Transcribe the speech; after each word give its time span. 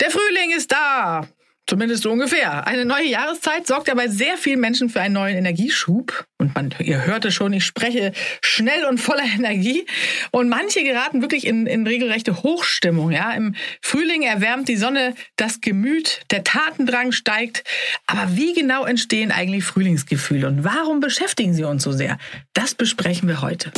Der 0.00 0.10
Frühling 0.10 0.50
ist 0.56 0.72
da. 0.72 1.28
Zumindest 1.66 2.02
so 2.02 2.10
ungefähr. 2.10 2.66
Eine 2.66 2.84
neue 2.84 3.06
Jahreszeit 3.06 3.66
sorgt 3.66 3.86
ja 3.86 3.94
bei 3.94 4.08
sehr 4.08 4.36
vielen 4.36 4.58
Menschen 4.58 4.88
für 4.88 5.00
einen 5.00 5.14
neuen 5.14 5.36
Energieschub. 5.36 6.26
Und 6.38 6.52
man, 6.56 6.74
ihr 6.80 7.06
hörte 7.06 7.30
schon, 7.30 7.52
ich 7.52 7.64
spreche 7.64 8.10
schnell 8.40 8.86
und 8.86 8.98
voller 8.98 9.22
Energie. 9.36 9.86
Und 10.32 10.48
manche 10.48 10.82
geraten 10.82 11.22
wirklich 11.22 11.46
in, 11.46 11.68
in 11.68 11.86
regelrechte 11.86 12.42
Hochstimmung. 12.42 13.12
Ja? 13.12 13.32
Im 13.34 13.54
Frühling 13.82 14.22
erwärmt 14.22 14.68
die 14.68 14.76
Sonne 14.76 15.14
das 15.36 15.60
Gemüt, 15.60 16.22
der 16.32 16.42
Tatendrang 16.42 17.12
steigt. 17.12 17.62
Aber 18.06 18.36
wie 18.36 18.52
genau 18.52 18.84
entstehen 18.84 19.30
eigentlich 19.30 19.62
Frühlingsgefühle 19.62 20.48
und 20.48 20.64
warum 20.64 20.98
beschäftigen 20.98 21.54
sie 21.54 21.62
uns 21.62 21.84
so 21.84 21.92
sehr? 21.92 22.18
Das 22.52 22.74
besprechen 22.74 23.28
wir 23.28 23.42
heute. 23.42 23.70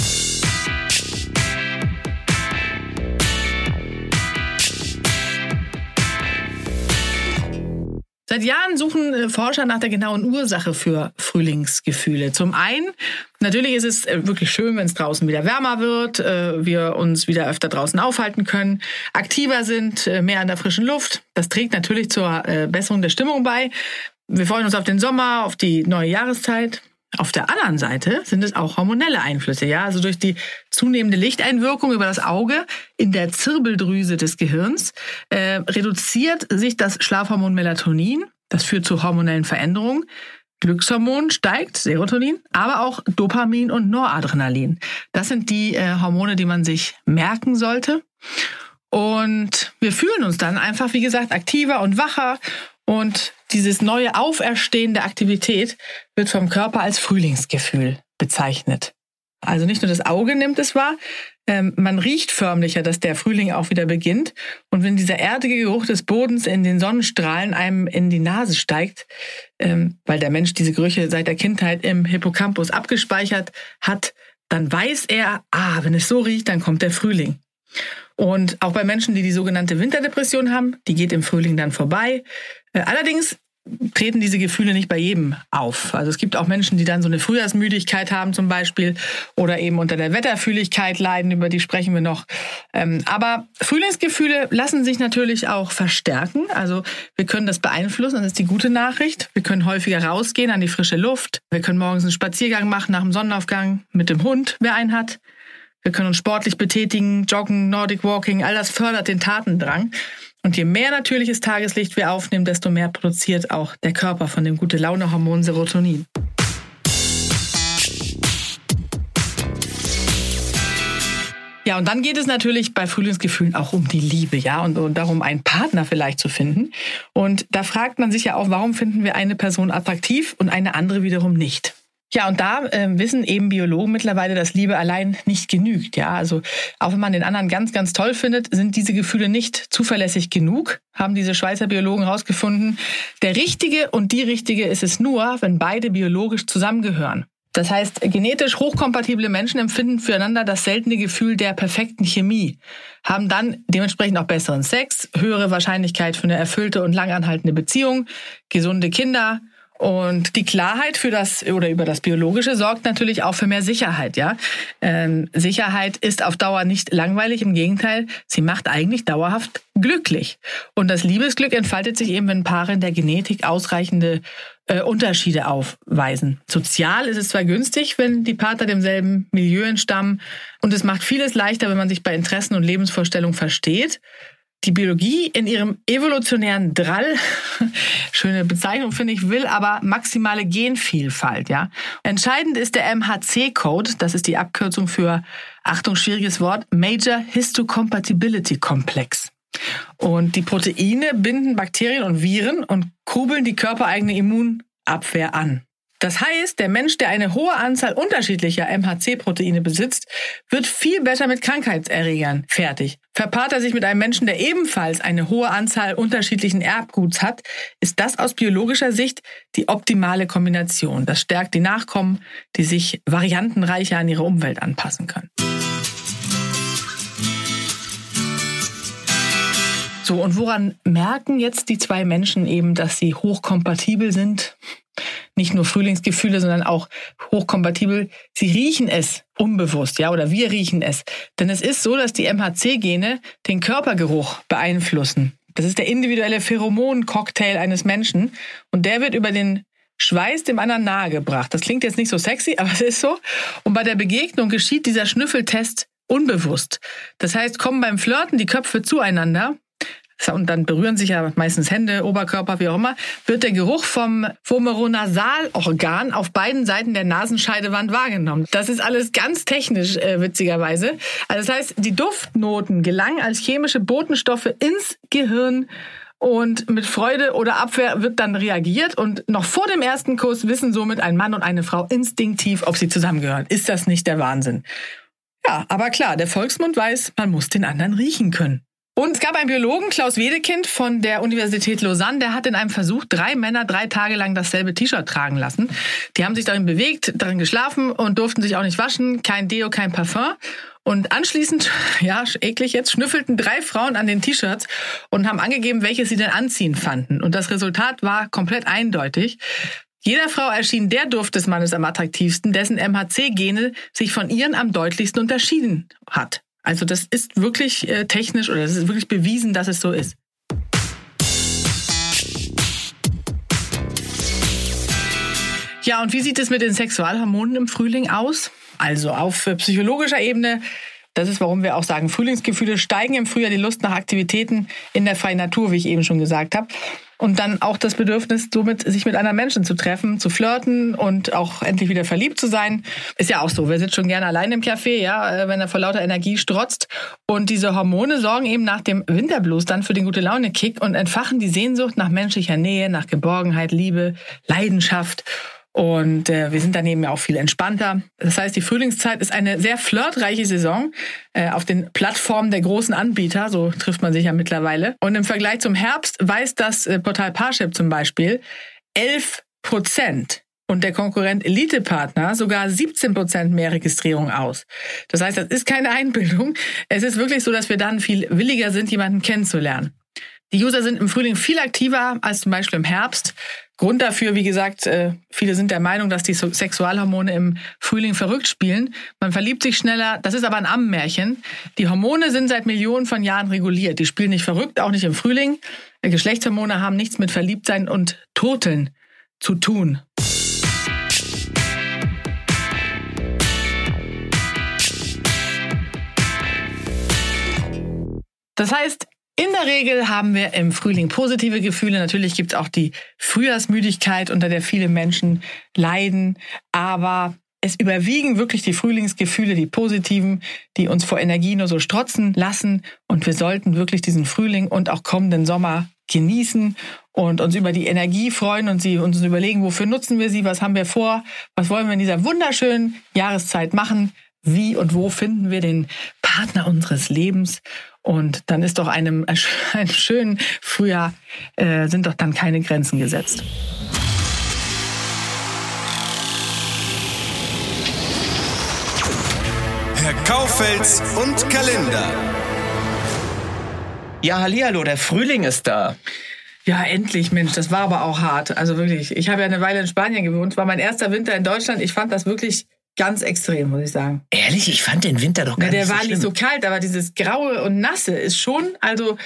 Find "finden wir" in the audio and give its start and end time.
128.75-129.15, 435.09-435.61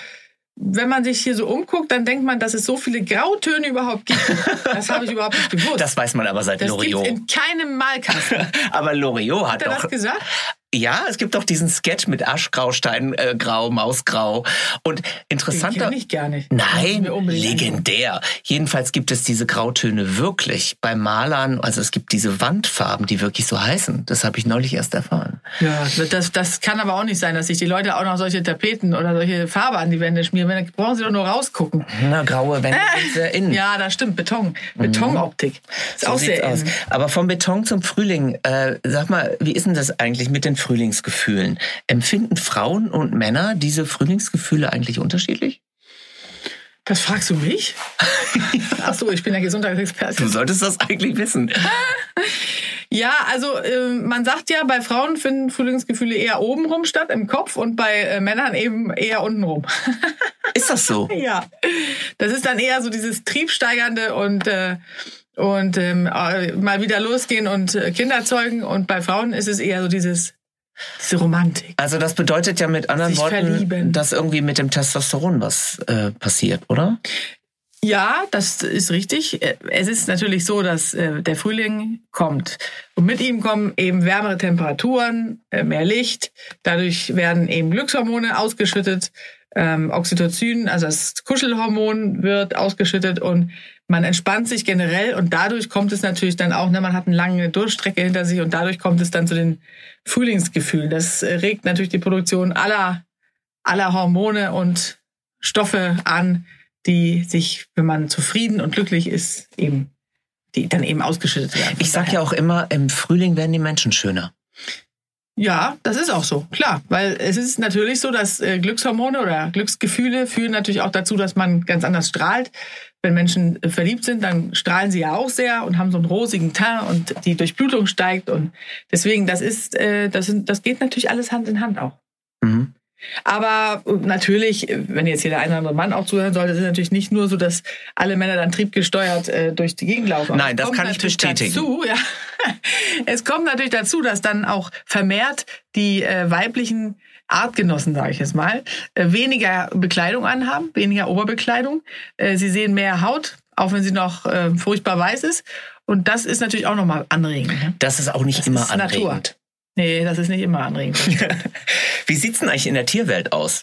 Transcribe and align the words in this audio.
wenn 0.58 0.88
man 0.88 1.04
sich 1.04 1.20
hier 1.20 1.34
so 1.34 1.46
umguckt, 1.46 1.92
dann 1.92 2.04
denkt 2.04 2.24
man, 2.24 2.40
dass 2.40 2.54
es 2.54 2.64
so 2.64 2.76
viele 2.78 3.02
Grautöne 3.02 3.68
überhaupt 3.68 4.06
gibt. 4.06 4.20
Das 4.64 4.88
habe 4.88 5.04
ich 5.04 5.10
überhaupt 5.10 5.36
nicht 5.36 5.50
gewusst. 5.50 5.80
Das 5.80 5.96
weiß 5.96 6.14
man 6.14 6.26
aber 6.26 6.42
seit 6.42 6.62
das 6.62 6.68
Loriot. 6.68 7.06
in 7.06 7.26
keinem 7.26 7.76
Malkasten. 7.76 8.46
aber 8.70 8.94
Loriot 8.94 9.42
hat, 9.46 9.52
hat 9.52 9.62
er 9.62 9.74
doch 9.74 9.82
das 9.82 9.90
gesagt? 9.90 10.22
Ja, 10.74 11.04
es 11.08 11.16
gibt 11.16 11.34
doch 11.34 11.44
diesen 11.44 11.68
Sketch 11.68 12.06
mit 12.08 12.26
Aschgrau, 12.26 12.72
Steingrau, 12.72 13.68
äh, 13.68 13.70
Mausgrau. 13.70 14.44
Und 14.82 15.00
interessanter. 15.28 15.88
Den 15.90 15.98
ich 15.98 16.08
gar 16.08 16.28
nicht. 16.28 16.52
Nein, 16.52 17.04
legendär. 17.28 18.20
Jedenfalls 18.42 18.92
gibt 18.92 19.10
es 19.10 19.22
diese 19.22 19.46
Grautöne 19.46 20.18
wirklich 20.18 20.76
bei 20.80 20.94
Malern. 20.94 21.60
Also 21.60 21.80
es 21.80 21.92
gibt 21.92 22.12
diese 22.12 22.40
Wandfarben, 22.40 23.06
die 23.06 23.20
wirklich 23.20 23.46
so 23.46 23.60
heißen. 23.60 24.04
Das 24.06 24.24
habe 24.24 24.38
ich 24.38 24.46
neulich 24.46 24.74
erst 24.74 24.94
erfahren. 24.94 25.40
Ja, 25.60 25.86
das, 26.10 26.32
das 26.32 26.60
kann 26.60 26.80
aber 26.80 26.94
auch 26.94 27.04
nicht 27.04 27.18
sein, 27.18 27.34
dass 27.34 27.46
sich 27.46 27.58
die 27.58 27.66
Leute 27.66 27.96
auch 27.96 28.04
noch 28.04 28.16
solche 28.18 28.42
Tapeten 28.42 28.92
oder 28.94 29.14
solche 29.14 29.48
Farbe 29.48 29.78
an 29.78 29.90
die 29.90 30.00
Wände 30.00 30.24
schmieren. 30.24 30.48
Dann 30.48 30.66
brauchen 30.76 30.96
sie 30.96 31.04
doch 31.04 31.10
nur 31.10 31.26
rausgucken. 31.26 31.86
Na, 32.10 32.22
graue 32.24 32.62
Wände 32.62 32.78
sind 33.00 33.14
sehr 33.14 33.32
innen. 33.34 33.52
Ja, 33.52 33.78
das 33.78 33.94
stimmt. 33.94 34.16
Beton. 34.16 34.54
Betonoptik. 34.74 35.62
Ist 35.94 36.04
So 36.04 36.08
auch 36.12 36.18
sehr 36.18 36.46
aus. 36.46 36.62
innen. 36.62 36.72
Aber 36.90 37.08
vom 37.08 37.28
Beton 37.28 37.64
zum 37.64 37.82
Frühling, 37.82 38.38
äh, 38.42 38.76
sag 38.84 39.08
mal, 39.10 39.36
wie 39.40 39.52
ist 39.52 39.66
denn 39.66 39.74
das 39.74 39.98
eigentlich 40.00 40.28
mit 40.28 40.44
den 40.44 40.55
Frühlingsgefühlen? 40.56 41.58
Empfinden 41.86 42.36
Frauen 42.36 42.90
und 42.90 43.14
Männer 43.14 43.54
diese 43.54 43.86
Frühlingsgefühle 43.86 44.72
eigentlich 44.72 44.98
unterschiedlich? 44.98 45.62
Das 46.84 47.00
fragst 47.00 47.30
du 47.30 47.34
mich? 47.34 47.74
Ach 48.82 48.94
so, 48.94 49.10
ich 49.10 49.22
bin 49.22 49.32
der 49.32 49.42
Gesundheitsexperte. 49.42 50.22
Du 50.22 50.28
solltest 50.28 50.62
das 50.62 50.78
eigentlich 50.80 51.16
wissen. 51.16 51.52
Ja, 52.88 53.12
also 53.30 53.58
äh, 53.58 53.90
man 53.90 54.24
sagt 54.24 54.48
ja, 54.48 54.64
bei 54.64 54.80
Frauen 54.80 55.16
finden 55.16 55.50
Frühlingsgefühle 55.50 56.14
eher 56.14 56.40
obenrum 56.40 56.84
statt, 56.84 57.10
im 57.10 57.26
Kopf, 57.26 57.56
und 57.56 57.76
bei 57.76 58.02
äh, 58.02 58.20
Männern 58.20 58.54
eben 58.54 58.90
eher 58.90 59.22
untenrum. 59.22 59.66
Ist 60.54 60.70
das 60.70 60.86
so? 60.86 61.08
ja, 61.14 61.44
das 62.18 62.32
ist 62.32 62.46
dann 62.46 62.58
eher 62.58 62.80
so 62.82 62.88
dieses 62.88 63.24
Triebsteigernde 63.24 64.14
und 64.14 64.46
äh, 64.46 64.76
und 65.34 65.76
ähm, 65.76 66.06
äh, 66.06 66.52
mal 66.52 66.80
wieder 66.80 66.98
losgehen 66.98 67.46
und 67.46 67.74
äh, 67.74 67.90
Kinder 67.90 68.24
zeugen. 68.24 68.62
Und 68.64 68.86
bei 68.86 69.02
Frauen 69.02 69.34
ist 69.34 69.48
es 69.48 69.58
eher 69.58 69.82
so 69.82 69.88
dieses 69.88 70.32
Diese 71.00 71.16
Romantik. 71.16 71.74
Also 71.76 71.98
das 71.98 72.14
bedeutet 72.14 72.60
ja 72.60 72.68
mit 72.68 72.90
anderen 72.90 73.12
Sich 73.12 73.20
Worten, 73.20 73.46
verlieben. 73.46 73.92
dass 73.92 74.12
irgendwie 74.12 74.40
mit 74.40 74.58
dem 74.58 74.70
Testosteron 74.70 75.40
was 75.40 75.78
äh, 75.86 76.10
passiert, 76.12 76.62
oder? 76.68 76.98
Ja, 77.84 78.24
das 78.30 78.62
ist 78.62 78.90
richtig. 78.90 79.42
Äh, 79.42 79.56
Es 79.70 79.86
ist 79.86 80.08
natürlich 80.08 80.44
so, 80.44 80.62
dass 80.62 80.92
äh, 80.94 81.22
der 81.22 81.36
Frühling 81.36 82.00
kommt. 82.10 82.58
Und 82.94 83.04
mit 83.06 83.20
ihm 83.20 83.40
kommen 83.40 83.74
eben 83.76 84.04
wärmere 84.04 84.38
Temperaturen, 84.38 85.44
äh, 85.50 85.62
mehr 85.62 85.84
Licht. 85.84 86.32
Dadurch 86.62 87.14
werden 87.14 87.48
eben 87.48 87.70
Glückshormone 87.70 88.38
ausgeschüttet. 88.38 89.12
Ähm, 89.58 89.90
Oxytocin, 89.90 90.68
also 90.68 90.84
das 90.84 91.24
Kuschelhormon, 91.24 92.22
wird 92.22 92.54
ausgeschüttet 92.56 93.20
und 93.20 93.52
man 93.88 94.04
entspannt 94.04 94.48
sich 94.48 94.66
generell 94.66 95.14
und 95.14 95.32
dadurch 95.32 95.70
kommt 95.70 95.92
es 95.92 96.02
natürlich 96.02 96.36
dann 96.36 96.52
auch, 96.52 96.68
ne, 96.68 96.82
man 96.82 96.92
hat 96.92 97.06
eine 97.06 97.16
lange 97.16 97.48
Durchstrecke 97.48 98.02
hinter 98.02 98.26
sich 98.26 98.40
und 98.40 98.52
dadurch 98.52 98.78
kommt 98.78 99.00
es 99.00 99.10
dann 99.10 99.26
zu 99.26 99.34
den 99.34 99.62
Frühlingsgefühlen. 100.04 100.90
Das 100.90 101.22
regt 101.22 101.64
natürlich 101.64 101.88
die 101.88 101.98
Produktion 101.98 102.52
aller, 102.52 103.04
aller 103.62 103.94
Hormone 103.94 104.52
und 104.52 104.98
Stoffe 105.40 105.96
an, 106.04 106.44
die 106.84 107.24
sich, 107.24 107.66
wenn 107.74 107.86
man 107.86 108.10
zufrieden 108.10 108.60
und 108.60 108.74
glücklich 108.74 109.08
ist, 109.08 109.48
eben, 109.56 109.90
die 110.54 110.68
dann 110.68 110.82
eben 110.82 111.00
ausgeschüttet 111.00 111.56
werden. 111.56 111.76
Ich 111.78 111.90
sag 111.90 112.12
ja 112.12 112.20
auch 112.20 112.34
immer, 112.34 112.66
im 112.70 112.90
Frühling 112.90 113.36
werden 113.36 113.52
die 113.52 113.58
Menschen 113.58 113.92
schöner. 113.92 114.34
Ja, 115.38 115.76
das 115.82 115.98
ist 115.98 116.10
auch 116.10 116.24
so, 116.24 116.46
klar. 116.50 116.82
Weil 116.88 117.16
es 117.20 117.36
ist 117.36 117.58
natürlich 117.58 118.00
so, 118.00 118.10
dass 118.10 118.40
äh, 118.40 118.58
Glückshormone 118.58 119.20
oder 119.20 119.50
Glücksgefühle 119.50 120.26
führen 120.26 120.52
natürlich 120.52 120.80
auch 120.80 120.90
dazu, 120.90 121.14
dass 121.16 121.36
man 121.36 121.66
ganz 121.66 121.84
anders 121.84 122.08
strahlt. 122.08 122.50
Wenn 123.02 123.12
Menschen 123.12 123.62
äh, 123.62 123.68
verliebt 123.68 124.04
sind, 124.04 124.22
dann 124.22 124.54
strahlen 124.54 124.90
sie 124.90 125.00
ja 125.00 125.14
auch 125.14 125.28
sehr 125.28 125.64
und 125.64 125.76
haben 125.76 125.92
so 125.92 125.98
einen 125.98 126.06
rosigen 126.06 126.54
Teint 126.54 126.88
und 126.88 127.26
die 127.26 127.34
Durchblutung 127.36 127.86
steigt. 127.86 128.30
Und 128.30 128.52
deswegen, 128.90 129.26
das 129.26 129.42
ist, 129.42 129.74
äh, 129.74 130.08
das, 130.08 130.32
das 130.32 130.62
geht 130.62 130.80
natürlich 130.80 131.10
alles 131.10 131.32
Hand 131.32 131.48
in 131.48 131.60
Hand 131.60 131.78
auch. 131.78 131.92
Aber 133.24 133.82
natürlich, 134.02 134.66
wenn 134.68 135.06
jetzt 135.06 135.22
hier 135.22 135.30
der 135.30 135.40
eine 135.40 135.50
oder 135.50 135.58
andere 135.58 135.74
Mann 135.74 135.92
auch 135.92 136.06
zuhören 136.06 136.32
sollte, 136.32 136.52
ist 136.52 136.58
es 136.58 136.64
natürlich 136.64 136.92
nicht 136.92 137.12
nur 137.12 137.28
so, 137.28 137.36
dass 137.36 137.62
alle 137.94 138.16
Männer 138.16 138.36
dann 138.36 138.52
triebgesteuert 138.52 139.28
äh, 139.28 139.52
durch 139.52 139.76
die 139.76 139.86
Gegend 139.86 140.08
laufen. 140.08 140.36
Nein, 140.36 140.56
das 140.56 140.72
kann 140.72 140.88
ich 140.90 140.98
bestätigen. 140.98 141.52
Dazu, 141.54 141.84
ja. 141.86 141.94
Es 143.06 143.24
kommt 143.24 143.44
natürlich 143.44 143.70
dazu, 143.70 144.02
dass 144.02 144.20
dann 144.20 144.44
auch 144.44 144.70
vermehrt 144.84 145.46
die 145.74 146.02
äh, 146.02 146.30
weiblichen 146.30 146.96
Artgenossen, 147.28 147.94
sage 147.94 148.10
ich 148.10 148.18
jetzt 148.18 148.34
mal, 148.34 148.62
äh, 148.94 149.12
weniger 149.12 149.68
Bekleidung 149.74 150.26
anhaben, 150.26 150.70
weniger 150.74 151.08
Oberbekleidung. 151.08 151.82
Äh, 152.16 152.36
sie 152.36 152.50
sehen 152.50 152.74
mehr 152.74 153.00
Haut, 153.02 153.36
auch 153.56 153.72
wenn 153.72 153.82
sie 153.82 153.90
noch 153.90 154.26
äh, 154.26 154.54
furchtbar 154.54 154.98
weiß 154.98 155.24
ist. 155.24 155.44
Und 155.86 156.08
das 156.08 156.24
ist 156.24 156.40
natürlich 156.40 156.66
auch 156.66 156.74
nochmal 156.74 157.06
anregend. 157.08 157.60
Ne? 157.62 157.74
Das 157.78 157.98
ist 157.98 158.12
auch 158.12 158.24
nicht 158.24 158.40
Das 158.40 158.46
immer 158.46 158.60
ist 158.60 158.76
Natur. 158.76 159.20
Nee, 159.76 160.04
das 160.04 160.18
ist 160.18 160.28
nicht 160.28 160.40
immer 160.40 160.60
anregend. 160.60 160.98
Wie 162.06 162.16
sieht's 162.16 162.40
denn 162.40 162.48
eigentlich 162.48 162.66
in 162.66 162.74
der 162.74 162.86
Tierwelt 162.86 163.32
aus? 163.32 163.62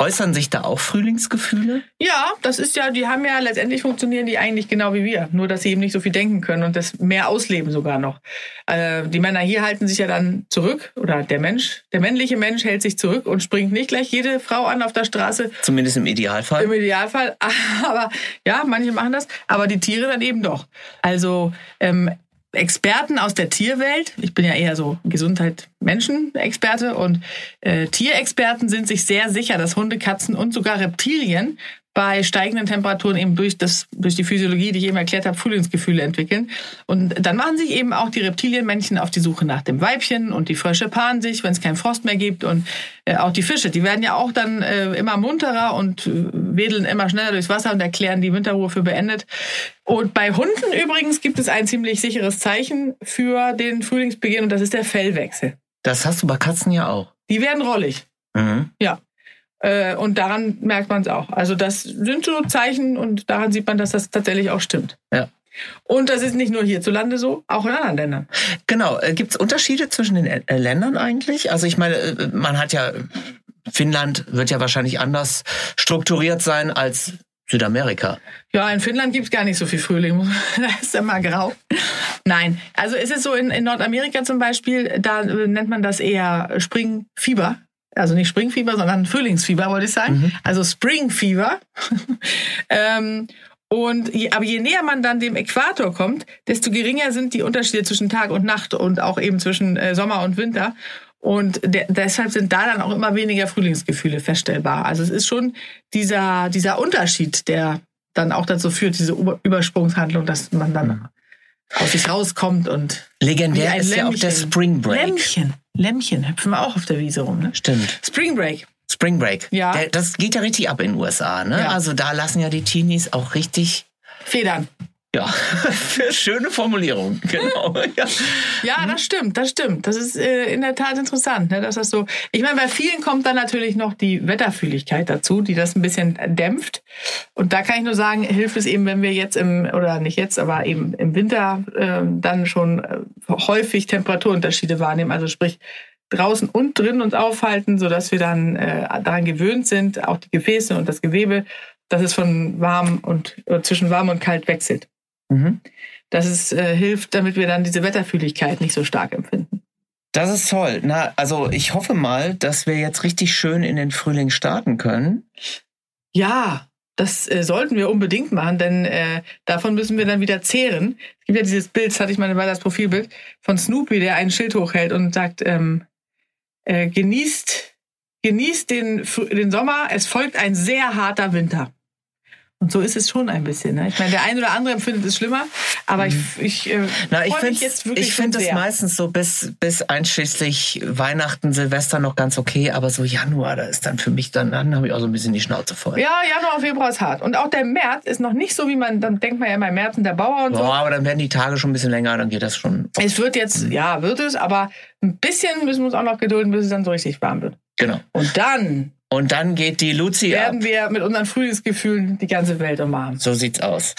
Äußern 0.00 0.34
sich 0.34 0.50
da 0.50 0.62
auch 0.62 0.80
Frühlingsgefühle? 0.80 1.82
Ja, 2.00 2.32
das 2.42 2.58
ist 2.58 2.74
ja, 2.74 2.90
die 2.90 3.06
haben 3.06 3.24
ja 3.24 3.38
letztendlich 3.38 3.82
funktionieren 3.82 4.26
die 4.26 4.38
eigentlich 4.38 4.66
genau 4.66 4.92
wie 4.92 5.04
wir, 5.04 5.28
nur 5.30 5.46
dass 5.46 5.62
sie 5.62 5.70
eben 5.70 5.80
nicht 5.80 5.92
so 5.92 6.00
viel 6.00 6.10
denken 6.10 6.40
können 6.40 6.64
und 6.64 6.74
das 6.74 6.98
mehr 6.98 7.28
ausleben 7.28 7.70
sogar 7.70 8.00
noch. 8.00 8.18
Äh, 8.66 9.04
die 9.06 9.20
Männer 9.20 9.38
hier 9.38 9.62
halten 9.62 9.86
sich 9.86 9.98
ja 9.98 10.08
dann 10.08 10.46
zurück 10.50 10.92
oder 10.96 11.22
der 11.22 11.38
Mensch, 11.38 11.84
der 11.92 12.00
männliche 12.00 12.36
Mensch 12.36 12.64
hält 12.64 12.82
sich 12.82 12.98
zurück 12.98 13.26
und 13.26 13.40
springt 13.40 13.70
nicht 13.72 13.88
gleich 13.88 14.10
jede 14.10 14.40
Frau 14.40 14.64
an 14.66 14.82
auf 14.82 14.92
der 14.92 15.04
Straße 15.04 15.52
Zumindest 15.62 15.96
im 15.96 16.06
Idealfall. 16.06 16.64
im 16.64 16.72
Idealfall. 16.72 17.36
Aber 17.84 18.10
ja, 18.44 18.64
manche 18.66 18.90
machen 18.90 19.12
das, 19.12 19.28
aber 19.46 19.68
die 19.68 19.78
Tiere 19.78 20.08
dann 20.08 20.20
eben 20.22 20.42
doch. 20.42 20.66
Also 21.02 21.52
ähm, 21.78 22.10
Experten 22.54 23.18
aus 23.18 23.34
der 23.34 23.50
Tierwelt, 23.50 24.12
ich 24.20 24.34
bin 24.34 24.44
ja 24.44 24.54
eher 24.54 24.76
so 24.76 24.98
Gesundheit-Menschen-Experte 25.04 26.94
und 26.94 27.20
äh, 27.60 27.86
Tierexperten 27.86 28.68
sind 28.68 28.88
sich 28.88 29.04
sehr 29.04 29.30
sicher, 29.30 29.58
dass 29.58 29.76
Hunde, 29.76 29.98
Katzen 29.98 30.34
und 30.34 30.54
sogar 30.54 30.80
Reptilien 30.80 31.58
bei 31.94 32.24
steigenden 32.24 32.66
Temperaturen 32.66 33.16
eben 33.16 33.36
durch, 33.36 33.56
das, 33.56 33.86
durch 33.92 34.16
die 34.16 34.24
Physiologie, 34.24 34.72
die 34.72 34.80
ich 34.80 34.86
eben 34.86 34.96
erklärt 34.96 35.26
habe, 35.26 35.38
Frühlingsgefühle 35.38 36.02
entwickeln. 36.02 36.50
Und 36.86 37.14
dann 37.24 37.36
machen 37.36 37.56
sich 37.56 37.70
eben 37.70 37.92
auch 37.92 38.10
die 38.10 38.20
Reptilienmännchen 38.20 38.98
auf 38.98 39.12
die 39.12 39.20
Suche 39.20 39.44
nach 39.44 39.62
dem 39.62 39.80
Weibchen 39.80 40.32
und 40.32 40.48
die 40.48 40.56
Frösche 40.56 40.88
paaren 40.88 41.22
sich, 41.22 41.44
wenn 41.44 41.52
es 41.52 41.60
keinen 41.60 41.76
Frost 41.76 42.04
mehr 42.04 42.16
gibt. 42.16 42.42
Und 42.42 42.66
äh, 43.04 43.16
auch 43.16 43.32
die 43.32 43.42
Fische, 43.42 43.70
die 43.70 43.84
werden 43.84 44.02
ja 44.02 44.14
auch 44.14 44.32
dann 44.32 44.60
äh, 44.60 44.92
immer 44.94 45.16
munterer 45.16 45.74
und 45.74 46.08
äh, 46.08 46.10
wedeln 46.56 46.84
immer 46.84 47.08
schneller 47.08 47.32
durchs 47.32 47.48
Wasser 47.48 47.72
und 47.72 47.80
erklären 47.80 48.20
die 48.20 48.32
Winterruhe 48.32 48.70
für 48.70 48.82
beendet. 48.82 49.26
Und 49.84 50.14
bei 50.14 50.32
Hunden 50.32 50.72
übrigens 50.72 51.20
gibt 51.20 51.38
es 51.38 51.48
ein 51.48 51.66
ziemlich 51.66 52.00
sicheres 52.00 52.38
Zeichen 52.38 52.94
für 53.02 53.52
den 53.52 53.82
Frühlingsbeginn 53.82 54.44
und 54.44 54.50
das 54.50 54.60
ist 54.60 54.72
der 54.74 54.84
Fellwechsel. 54.84 55.54
Das 55.82 56.06
hast 56.06 56.22
du 56.22 56.26
bei 56.26 56.36
Katzen 56.36 56.72
ja 56.72 56.88
auch. 56.88 57.12
Die 57.30 57.40
werden 57.40 57.62
rollig. 57.62 58.06
Mhm. 58.34 58.70
Ja. 58.80 58.98
Äh, 59.60 59.94
Und 59.96 60.18
daran 60.18 60.58
merkt 60.60 60.88
man 60.88 61.02
es 61.02 61.08
auch. 61.08 61.30
Also 61.30 61.54
das 61.54 61.82
sind 61.82 62.24
so 62.24 62.42
Zeichen 62.42 62.96
und 62.96 63.30
daran 63.30 63.52
sieht 63.52 63.66
man, 63.66 63.78
dass 63.78 63.90
das 63.90 64.10
tatsächlich 64.10 64.50
auch 64.50 64.60
stimmt. 64.60 64.98
Ja. 65.12 65.28
Und 65.84 66.08
das 66.08 66.22
ist 66.22 66.34
nicht 66.34 66.52
nur 66.52 66.64
hierzulande 66.64 67.16
so, 67.16 67.44
auch 67.46 67.64
in 67.64 67.72
anderen 67.72 67.96
Ländern. 67.96 68.28
Genau. 68.66 68.98
Äh, 68.98 69.14
Gibt 69.14 69.30
es 69.30 69.36
Unterschiede 69.36 69.88
zwischen 69.88 70.16
den 70.16 70.26
äh, 70.26 70.58
Ländern 70.58 70.96
eigentlich? 70.96 71.52
Also 71.52 71.66
ich 71.66 71.78
meine, 71.78 72.30
man 72.32 72.58
hat 72.58 72.72
ja, 72.72 72.92
Finnland 73.70 74.24
wird 74.28 74.50
ja 74.50 74.60
wahrscheinlich 74.60 75.00
anders 75.00 75.42
strukturiert 75.76 76.42
sein 76.42 76.70
als 76.70 77.14
Südamerika. 77.48 78.18
Ja, 78.52 78.70
in 78.70 78.80
Finnland 78.80 79.12
gibt 79.12 79.26
es 79.26 79.30
gar 79.30 79.44
nicht 79.44 79.58
so 79.58 79.66
viel 79.66 79.78
Frühling. 79.78 80.30
da 80.56 80.68
ist 80.80 80.94
immer 80.94 81.20
grau. 81.20 81.52
Nein, 82.24 82.60
also 82.74 82.96
ist 82.96 83.12
es 83.12 83.22
so 83.22 83.34
in, 83.34 83.50
in 83.50 83.64
Nordamerika 83.64 84.24
zum 84.24 84.38
Beispiel, 84.38 84.98
da 84.98 85.22
äh, 85.22 85.46
nennt 85.46 85.68
man 85.68 85.82
das 85.82 86.00
eher 86.00 86.54
Springfieber. 86.58 87.58
Also 87.94 88.14
nicht 88.14 88.28
Springfieber, 88.28 88.76
sondern 88.76 89.06
Frühlingsfieber, 89.06 89.68
wollte 89.68 89.86
ich 89.86 89.92
sagen. 89.92 90.32
Also 90.42 90.64
Springfieber. 90.64 91.60
ähm, 92.68 93.28
und 93.68 94.14
je, 94.14 94.30
aber 94.30 94.44
je 94.44 94.60
näher 94.60 94.82
man 94.82 95.02
dann 95.02 95.20
dem 95.20 95.36
Äquator 95.36 95.92
kommt, 95.92 96.26
desto 96.48 96.70
geringer 96.70 97.12
sind 97.12 97.34
die 97.34 97.42
Unterschiede 97.42 97.82
zwischen 97.82 98.08
Tag 98.08 98.30
und 98.30 98.44
Nacht 98.44 98.74
und 98.74 99.00
auch 99.00 99.20
eben 99.20 99.38
zwischen 99.38 99.76
äh, 99.76 99.94
Sommer 99.94 100.22
und 100.22 100.36
Winter. 100.36 100.74
Und 101.24 101.62
de 101.64 101.86
deshalb 101.88 102.32
sind 102.32 102.52
da 102.52 102.66
dann 102.66 102.82
auch 102.82 102.94
immer 102.94 103.14
weniger 103.14 103.46
Frühlingsgefühle 103.46 104.20
feststellbar. 104.20 104.84
Also 104.84 105.02
es 105.02 105.08
ist 105.08 105.26
schon 105.26 105.54
dieser, 105.94 106.50
dieser 106.50 106.78
Unterschied, 106.78 107.48
der 107.48 107.80
dann 108.12 108.30
auch 108.30 108.44
dazu 108.44 108.70
führt, 108.70 108.98
diese 108.98 109.12
Über 109.12 109.40
Übersprungshandlung, 109.42 110.26
dass 110.26 110.52
man 110.52 110.74
dann 110.74 111.08
aus 111.76 111.92
sich 111.92 112.10
rauskommt 112.10 112.68
und 112.68 113.08
Legendär 113.22 113.74
ist 113.78 113.96
ja 113.96 114.06
auch 114.06 114.14
der 114.14 114.28
Lämmchen. 114.28 114.52
Spring 114.52 114.80
Break. 114.82 115.00
Lämmchen, 115.00 115.54
Lämmchen 115.74 116.28
hüpfen 116.28 116.50
wir 116.50 116.60
auch 116.60 116.76
auf 116.76 116.84
der 116.84 116.98
Wiese 116.98 117.22
rum. 117.22 117.40
Ne? 117.40 117.50
Stimmt. 117.54 118.00
Spring 118.04 118.34
Break. 118.34 118.66
Spring 118.92 119.18
Break. 119.18 119.48
Ja. 119.50 119.72
Der, 119.72 119.88
das 119.88 120.18
geht 120.18 120.34
ja 120.34 120.42
richtig 120.42 120.68
ab 120.68 120.82
in 120.82 120.92
den 120.92 121.00
USA. 121.00 121.42
Ne? 121.44 121.58
Ja. 121.58 121.68
Also 121.68 121.94
da 121.94 122.12
lassen 122.12 122.40
ja 122.40 122.50
die 122.50 122.64
Teenies 122.64 123.14
auch 123.14 123.34
richtig. 123.34 123.86
Federn. 124.26 124.68
Ja, 125.14 125.32
schöne 126.10 126.50
Formulierung. 126.50 127.20
Genau. 127.34 127.74
ja. 127.96 128.04
Ja, 128.62 128.86
das 128.86 129.02
stimmt, 129.02 129.36
das 129.36 129.50
stimmt. 129.50 129.86
Das 129.86 129.96
ist 129.96 130.16
äh, 130.16 130.52
in 130.52 130.60
der 130.60 130.74
Tat 130.74 130.98
interessant, 130.98 131.50
ne, 131.50 131.60
dass 131.60 131.74
das 131.74 131.90
so. 131.90 132.06
Ich 132.32 132.42
meine, 132.42 132.56
bei 132.56 132.68
vielen 132.68 133.00
kommt 133.00 133.26
dann 133.26 133.36
natürlich 133.36 133.76
noch 133.76 133.94
die 133.94 134.26
Wetterfühligkeit 134.26 135.08
dazu, 135.10 135.40
die 135.40 135.54
das 135.54 135.74
ein 135.74 135.82
bisschen 135.82 136.18
dämpft. 136.26 136.82
Und 137.34 137.52
da 137.52 137.62
kann 137.62 137.78
ich 137.78 137.82
nur 137.82 137.94
sagen, 137.94 138.22
hilft 138.22 138.56
es 138.56 138.66
eben, 138.66 138.86
wenn 138.86 139.02
wir 139.02 139.12
jetzt 139.12 139.36
im 139.36 139.68
oder 139.72 140.00
nicht 140.00 140.16
jetzt, 140.16 140.38
aber 140.38 140.66
eben 140.66 140.94
im 140.94 141.14
Winter 141.14 141.64
äh, 141.76 142.02
dann 142.04 142.46
schon 142.46 142.84
äh, 142.84 142.98
häufig 143.28 143.86
Temperaturunterschiede 143.86 144.78
wahrnehmen. 144.80 145.12
Also 145.12 145.26
sprich 145.26 145.58
draußen 146.10 146.48
und 146.48 146.78
drin 146.78 147.00
uns 147.00 147.14
aufhalten, 147.14 147.78
sodass 147.78 148.12
wir 148.12 148.18
dann 148.18 148.56
äh, 148.56 148.86
daran 149.02 149.24
gewöhnt 149.24 149.66
sind, 149.66 150.06
auch 150.06 150.18
die 150.18 150.30
Gefäße 150.30 150.76
und 150.76 150.88
das 150.88 151.02
Gewebe, 151.02 151.44
dass 151.88 152.02
es 152.02 152.14
von 152.14 152.60
warm 152.60 152.98
und 153.02 153.36
äh, 153.46 153.60
zwischen 153.60 153.90
warm 153.90 154.08
und 154.08 154.20
kalt 154.20 154.48
wechselt. 154.48 154.88
Mhm. 155.34 155.60
dass 156.10 156.26
es 156.26 156.52
äh, 156.52 156.76
hilft, 156.76 157.14
damit 157.14 157.36
wir 157.36 157.46
dann 157.46 157.64
diese 157.64 157.82
Wetterfühligkeit 157.82 158.60
nicht 158.60 158.72
so 158.72 158.84
stark 158.84 159.12
empfinden. 159.12 159.62
Das 160.12 160.32
ist 160.32 160.48
toll. 160.48 160.80
Na, 160.84 161.12
also 161.16 161.50
ich 161.50 161.74
hoffe 161.74 161.92
mal, 161.92 162.34
dass 162.34 162.66
wir 162.66 162.78
jetzt 162.78 163.02
richtig 163.02 163.34
schön 163.34 163.64
in 163.64 163.74
den 163.74 163.90
Frühling 163.90 164.30
starten 164.30 164.76
können. 164.78 165.28
Ja, 166.14 166.68
das 166.96 167.28
äh, 167.28 167.42
sollten 167.42 167.74
wir 167.74 167.90
unbedingt 167.90 168.30
machen, 168.30 168.58
denn 168.58 168.84
äh, 168.84 169.22
davon 169.44 169.74
müssen 169.74 169.98
wir 169.98 170.06
dann 170.06 170.20
wieder 170.20 170.40
zehren. 170.40 170.96
Es 171.20 171.26
gibt 171.26 171.38
ja 171.38 171.44
dieses 171.44 171.66
Bild, 171.66 171.88
das 171.88 171.98
hatte 171.98 172.12
ich 172.12 172.18
mal 172.18 172.32
bei 172.32 172.46
das 172.46 172.60
Profilbild, 172.60 173.08
von 173.40 173.58
Snoopy, 173.58 173.98
der 173.98 174.14
ein 174.14 174.30
Schild 174.30 174.54
hochhält 174.54 174.92
und 174.92 175.12
sagt, 175.12 175.42
ähm, 175.44 175.84
äh, 176.64 176.86
genießt, 176.86 177.74
genießt 178.22 178.70
den, 178.70 179.04
den 179.32 179.50
Sommer, 179.50 179.88
es 179.90 180.06
folgt 180.06 180.36
ein 180.36 180.54
sehr 180.54 180.94
harter 180.94 181.32
Winter. 181.32 181.73
Und 182.64 182.72
so 182.72 182.80
ist 182.80 182.96
es 182.96 183.10
schon 183.10 183.28
ein 183.28 183.44
bisschen. 183.44 183.74
Ne? 183.74 183.88
Ich 183.88 183.98
meine, 183.98 184.12
der 184.12 184.22
eine 184.22 184.40
oder 184.40 184.52
andere 184.52 184.72
empfindet 184.72 185.04
es 185.04 185.16
schlimmer, 185.18 185.44
aber 185.84 186.06
ich, 186.06 186.16
ich, 186.38 186.72
äh, 186.72 186.86
Na, 187.10 187.26
ich 187.26 187.34
finde 187.34 187.60
jetzt 187.60 187.84
wirklich 187.84 188.08
ich 188.08 188.14
finde 188.14 188.38
es 188.38 188.50
meistens 188.52 188.96
so 188.96 189.08
bis, 189.08 189.52
bis 189.60 189.82
einschließlich 189.82 190.80
Weihnachten, 190.82 191.52
Silvester 191.52 191.98
noch 191.98 192.16
ganz 192.16 192.38
okay, 192.38 192.70
aber 192.70 192.88
so 192.88 193.04
Januar, 193.04 193.56
da 193.56 193.64
ist 193.64 193.84
dann 193.84 193.98
für 193.98 194.10
mich, 194.10 194.30
dann, 194.30 194.50
dann 194.50 194.74
habe 194.74 194.86
ich 194.86 194.94
auch 194.94 195.00
so 195.00 195.04
ein 195.04 195.12
bisschen 195.12 195.34
die 195.34 195.42
Schnauze 195.42 195.74
voll. 195.74 196.00
Ja, 196.00 196.22
Januar, 196.34 196.58
Februar 196.60 196.88
ist 196.88 197.02
hart. 197.02 197.20
Und 197.20 197.36
auch 197.36 197.50
der 197.50 197.66
März 197.66 198.06
ist 198.06 198.18
noch 198.18 198.32
nicht 198.32 198.54
so, 198.54 198.66
wie 198.66 198.76
man, 198.76 198.98
dann 198.98 199.20
denkt 199.20 199.40
man 199.40 199.50
ja 199.50 199.56
immer, 199.56 199.70
März 199.70 199.98
und 199.98 200.04
der 200.04 200.14
Bauer 200.14 200.46
und 200.46 200.56
so. 200.56 200.62
Boah, 200.62 200.76
aber 200.76 200.88
dann 200.88 201.04
werden 201.04 201.18
die 201.18 201.28
Tage 201.28 201.58
schon 201.58 201.68
ein 201.68 201.74
bisschen 201.74 201.90
länger, 201.90 202.16
dann 202.16 202.30
geht 202.30 202.42
das 202.42 202.56
schon. 202.56 202.88
Es 202.98 203.18
wird 203.18 203.36
jetzt, 203.36 203.68
ja, 203.68 204.00
wird 204.00 204.20
es, 204.20 204.36
aber 204.36 204.70
ein 205.02 205.18
bisschen 205.18 205.66
müssen 205.66 205.80
wir 205.80 205.86
uns 205.86 205.94
auch 205.94 206.02
noch 206.02 206.16
gedulden, 206.16 206.50
bis 206.50 206.64
es 206.64 206.70
dann 206.70 206.82
so 206.82 206.92
richtig 206.92 207.20
warm 207.20 207.42
wird. 207.42 207.58
Genau. 207.76 208.00
Und 208.12 208.34
dann 208.38 208.92
Und 209.14 209.32
dann 209.32 209.54
geht 209.54 209.80
die 209.80 209.92
Luzi 209.92 210.34
ab. 210.34 210.40
werden 210.42 210.64
wir 210.64 210.90
mit 210.90 211.02
unseren 211.02 211.26
Frühlingsgefühlen 211.26 212.18
die 212.18 212.26
ganze 212.26 212.58
Welt 212.58 212.80
umarmen. 212.80 213.18
So 213.18 213.34
sieht's 213.34 213.60
aus. 213.60 213.94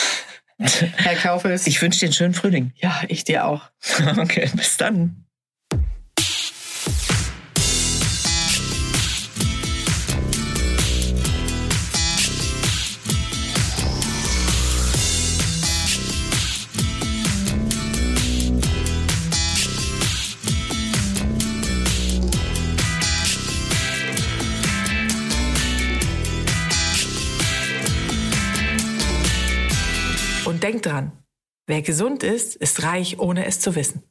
Herr 0.58 1.16
Kaufels. 1.16 1.68
Ich 1.68 1.82
wünsche 1.82 2.00
dir 2.00 2.06
einen 2.08 2.14
schönen 2.14 2.34
Frühling. 2.34 2.72
ja, 2.78 3.02
ich 3.08 3.24
dir 3.24 3.46
auch. 3.46 3.64
Okay, 4.18 4.50
bis 4.56 4.78
dann. 4.78 5.25
Dran, 30.86 31.12
wer 31.68 31.82
gesund 31.82 32.24
ist, 32.24 32.56
ist 32.56 32.84
reich, 32.84 33.20
ohne 33.20 33.46
es 33.46 33.60
zu 33.60 33.76
wissen. 33.76 34.04